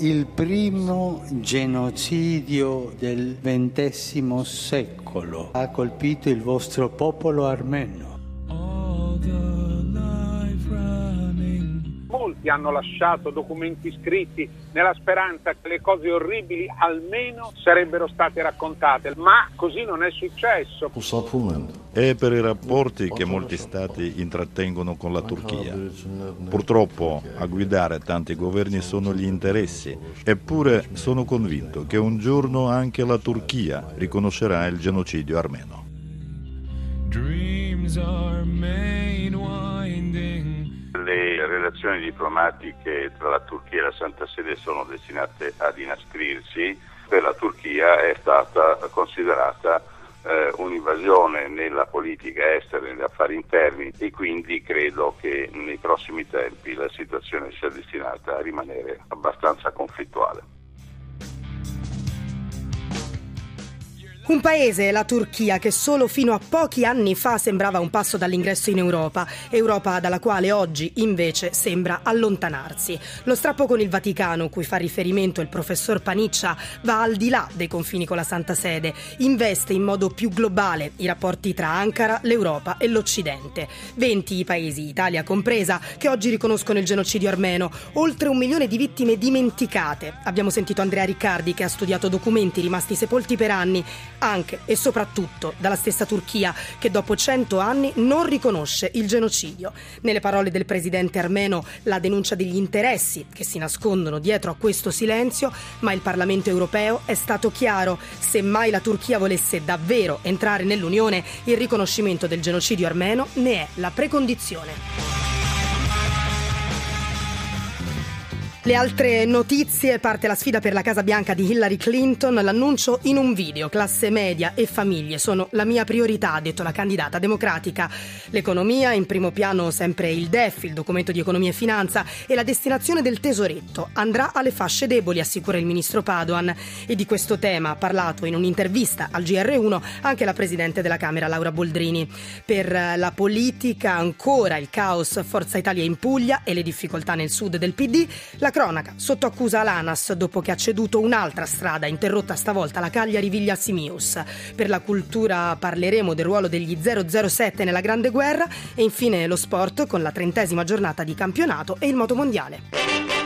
il 0.00 0.26
primo 0.26 1.24
genocidio 1.28 2.92
del 2.98 3.36
XX 3.42 4.40
secolo 4.42 5.48
ha 5.52 5.68
colpito 5.70 6.28
il 6.28 6.40
vostro 6.40 6.88
popolo 6.88 7.46
armeno. 7.46 8.06
Molti 12.06 12.48
hanno 12.48 12.70
lasciato 12.70 13.30
documenti 13.30 13.96
scritti 14.00 14.48
nella 14.72 14.94
speranza 14.94 15.52
che 15.60 15.68
le 15.68 15.80
cose 15.80 16.10
orribili 16.10 16.66
almeno 16.78 17.52
sarebbero 17.56 18.06
state 18.08 18.40
raccontate, 18.40 19.14
ma 19.16 19.48
così 19.56 19.82
non 19.84 20.04
è 20.04 20.10
successo. 20.10 20.90
È 21.98 22.14
per 22.14 22.32
i 22.32 22.40
rapporti 22.40 23.10
che 23.10 23.24
molti 23.24 23.56
stati 23.56 24.20
intrattengono 24.20 24.94
con 24.94 25.12
la 25.12 25.20
Turchia. 25.20 25.76
Purtroppo 26.48 27.24
a 27.38 27.46
guidare 27.46 27.98
tanti 27.98 28.36
governi 28.36 28.80
sono 28.80 29.12
gli 29.12 29.24
interessi, 29.24 29.98
eppure 30.22 30.90
sono 30.92 31.24
convinto 31.24 31.88
che 31.88 31.96
un 31.96 32.18
giorno 32.18 32.68
anche 32.68 33.04
la 33.04 33.18
Turchia 33.18 33.84
riconoscerà 33.96 34.64
il 34.66 34.78
genocidio 34.78 35.38
armeno. 35.38 35.86
Le 41.04 41.46
relazioni 41.48 41.98
diplomatiche 41.98 43.10
tra 43.18 43.28
la 43.28 43.40
Turchia 43.40 43.80
e 43.80 43.82
la 43.82 43.92
Santa 43.98 44.24
Sede 44.28 44.54
sono 44.54 44.84
destinate 44.84 45.52
ad 45.56 45.76
inasprirsi. 45.76 46.78
Per 47.08 47.22
la 47.22 47.34
Turchia 47.34 48.00
è 48.02 48.14
stata 48.20 48.78
considerata 48.92 49.96
eh, 50.24 50.52
un'invasione 50.56 51.48
nella 51.48 51.86
politica 51.86 52.54
estera 52.54 52.86
e 52.86 52.92
negli 52.92 53.02
affari 53.02 53.34
interni 53.34 53.92
e 53.98 54.10
quindi 54.10 54.62
credo 54.62 55.14
che 55.20 55.48
nei 55.52 55.76
prossimi 55.76 56.26
tempi 56.28 56.74
la 56.74 56.88
situazione 56.88 57.50
sia 57.52 57.68
destinata 57.68 58.36
a 58.36 58.42
rimanere 58.42 59.00
abbastanza 59.08 59.70
conflittuale. 59.70 60.57
Un 64.28 64.42
paese, 64.42 64.90
la 64.90 65.04
Turchia, 65.04 65.58
che 65.58 65.70
solo 65.70 66.06
fino 66.06 66.34
a 66.34 66.40
pochi 66.46 66.84
anni 66.84 67.14
fa 67.14 67.38
sembrava 67.38 67.80
un 67.80 67.88
passo 67.88 68.18
dall'ingresso 68.18 68.68
in 68.68 68.76
Europa, 68.76 69.26
Europa 69.48 70.00
dalla 70.00 70.20
quale 70.20 70.52
oggi 70.52 70.92
invece 70.96 71.54
sembra 71.54 72.00
allontanarsi. 72.02 73.00
Lo 73.24 73.34
strappo 73.34 73.64
con 73.64 73.80
il 73.80 73.88
Vaticano, 73.88 74.50
cui 74.50 74.64
fa 74.64 74.76
riferimento 74.76 75.40
il 75.40 75.48
professor 75.48 76.02
Paniccia, 76.02 76.54
va 76.82 77.00
al 77.00 77.16
di 77.16 77.30
là 77.30 77.48
dei 77.54 77.68
confini 77.68 78.04
con 78.04 78.18
la 78.18 78.22
Santa 78.22 78.54
Sede, 78.54 78.92
investe 79.20 79.72
in 79.72 79.82
modo 79.82 80.10
più 80.10 80.28
globale 80.28 80.92
i 80.96 81.06
rapporti 81.06 81.54
tra 81.54 81.70
Ankara, 81.70 82.20
l'Europa 82.24 82.76
e 82.76 82.86
l'Occidente. 82.86 83.66
20 83.94 84.34
i 84.40 84.44
paesi, 84.44 84.88
Italia 84.88 85.22
compresa, 85.22 85.80
che 85.96 86.10
oggi 86.10 86.28
riconoscono 86.28 86.78
il 86.78 86.84
genocidio 86.84 87.30
armeno, 87.30 87.70
oltre 87.94 88.28
un 88.28 88.36
milione 88.36 88.66
di 88.66 88.76
vittime 88.76 89.16
dimenticate. 89.16 90.18
Abbiamo 90.24 90.50
sentito 90.50 90.82
Andrea 90.82 91.04
Riccardi 91.04 91.54
che 91.54 91.64
ha 91.64 91.68
studiato 91.68 92.08
documenti 92.08 92.60
rimasti 92.60 92.94
sepolti 92.94 93.34
per 93.34 93.50
anni 93.50 93.82
anche 94.18 94.60
e 94.64 94.76
soprattutto 94.76 95.54
dalla 95.58 95.76
stessa 95.76 96.06
Turchia 96.06 96.54
che 96.78 96.90
dopo 96.90 97.16
cento 97.16 97.58
anni 97.58 97.92
non 97.96 98.26
riconosce 98.26 98.90
il 98.94 99.06
genocidio. 99.06 99.72
Nelle 100.02 100.20
parole 100.20 100.50
del 100.50 100.64
presidente 100.64 101.18
armeno 101.18 101.64
la 101.84 101.98
denuncia 101.98 102.34
degli 102.34 102.56
interessi 102.56 103.26
che 103.32 103.44
si 103.44 103.58
nascondono 103.58 104.18
dietro 104.18 104.50
a 104.50 104.56
questo 104.58 104.90
silenzio, 104.90 105.52
ma 105.80 105.92
il 105.92 106.00
Parlamento 106.00 106.50
europeo 106.50 107.02
è 107.04 107.14
stato 107.14 107.50
chiaro, 107.50 107.98
se 108.18 108.42
mai 108.42 108.70
la 108.70 108.80
Turchia 108.80 109.18
volesse 109.18 109.64
davvero 109.64 110.20
entrare 110.22 110.64
nell'Unione, 110.64 111.24
il 111.44 111.56
riconoscimento 111.56 112.26
del 112.26 112.40
genocidio 112.40 112.86
armeno 112.86 113.28
ne 113.34 113.54
è 113.54 113.66
la 113.74 113.90
precondizione. 113.90 115.17
Le 118.68 118.74
altre 118.74 119.24
notizie, 119.24 119.98
parte 119.98 120.26
la 120.26 120.34
sfida 120.34 120.60
per 120.60 120.74
la 120.74 120.82
Casa 120.82 121.02
Bianca 121.02 121.32
di 121.32 121.50
Hillary 121.50 121.78
Clinton, 121.78 122.34
l'annuncio 122.34 122.98
in 123.04 123.16
un 123.16 123.32
video, 123.32 123.70
classe 123.70 124.10
media 124.10 124.52
e 124.54 124.66
famiglie 124.66 125.16
sono 125.16 125.48
la 125.52 125.64
mia 125.64 125.84
priorità, 125.84 126.34
ha 126.34 126.40
detto 126.42 126.62
la 126.62 126.70
candidata 126.70 127.18
democratica. 127.18 127.88
L'economia, 128.28 128.92
in 128.92 129.06
primo 129.06 129.30
piano 129.30 129.70
sempre 129.70 130.10
il 130.10 130.26
DEF, 130.26 130.64
il 130.64 130.74
documento 130.74 131.12
di 131.12 131.18
economia 131.18 131.48
e 131.48 131.54
finanza 131.54 132.04
e 132.26 132.34
la 132.34 132.42
destinazione 132.42 133.00
del 133.00 133.20
tesoretto 133.20 133.88
andrà 133.94 134.34
alle 134.34 134.50
fasce 134.50 134.86
deboli, 134.86 135.20
assicura 135.20 135.56
il 135.56 135.64
ministro 135.64 136.02
Padoan. 136.02 136.54
E 136.84 136.94
di 136.94 137.06
questo 137.06 137.38
tema 137.38 137.70
ha 137.70 137.76
parlato 137.76 138.26
in 138.26 138.34
un'intervista 138.34 139.08
al 139.10 139.22
GR1 139.22 139.80
anche 140.02 140.26
la 140.26 140.34
Presidente 140.34 140.82
della 140.82 140.98
Camera 140.98 141.26
Laura 141.26 141.52
Boldrini. 141.52 142.06
Per 142.44 142.70
la 142.70 143.12
politica 143.14 143.94
ancora 143.94 144.58
il 144.58 144.68
caos 144.68 145.24
Forza 145.24 145.56
Italia 145.56 145.84
in 145.84 145.96
Puglia 145.96 146.42
e 146.44 146.52
le 146.52 146.62
difficoltà 146.62 147.14
nel 147.14 147.30
sud 147.30 147.56
del 147.56 147.72
PD, 147.72 148.06
la 148.36 148.50
cronaca, 148.58 148.94
sotto 148.96 149.26
accusa 149.26 149.62
l'ANAS 149.62 150.14
dopo 150.14 150.40
che 150.40 150.50
ha 150.50 150.56
ceduto 150.56 150.98
un'altra 150.98 151.46
strada, 151.46 151.86
interrotta 151.86 152.34
stavolta 152.34 152.80
la 152.80 152.90
Cagliari 152.90 153.28
Viglia 153.28 153.54
Simius. 153.54 154.20
Per 154.56 154.68
la 154.68 154.80
cultura 154.80 155.54
parleremo 155.56 156.12
del 156.12 156.24
ruolo 156.24 156.48
degli 156.48 156.76
007 156.76 157.62
nella 157.62 157.80
Grande 157.80 158.10
Guerra 158.10 158.48
e 158.74 158.82
infine 158.82 159.28
lo 159.28 159.36
sport 159.36 159.86
con 159.86 160.02
la 160.02 160.10
trentesima 160.10 160.64
giornata 160.64 161.04
di 161.04 161.14
campionato 161.14 161.76
e 161.78 161.86
il 161.86 161.94
motomondiale. 161.94 163.17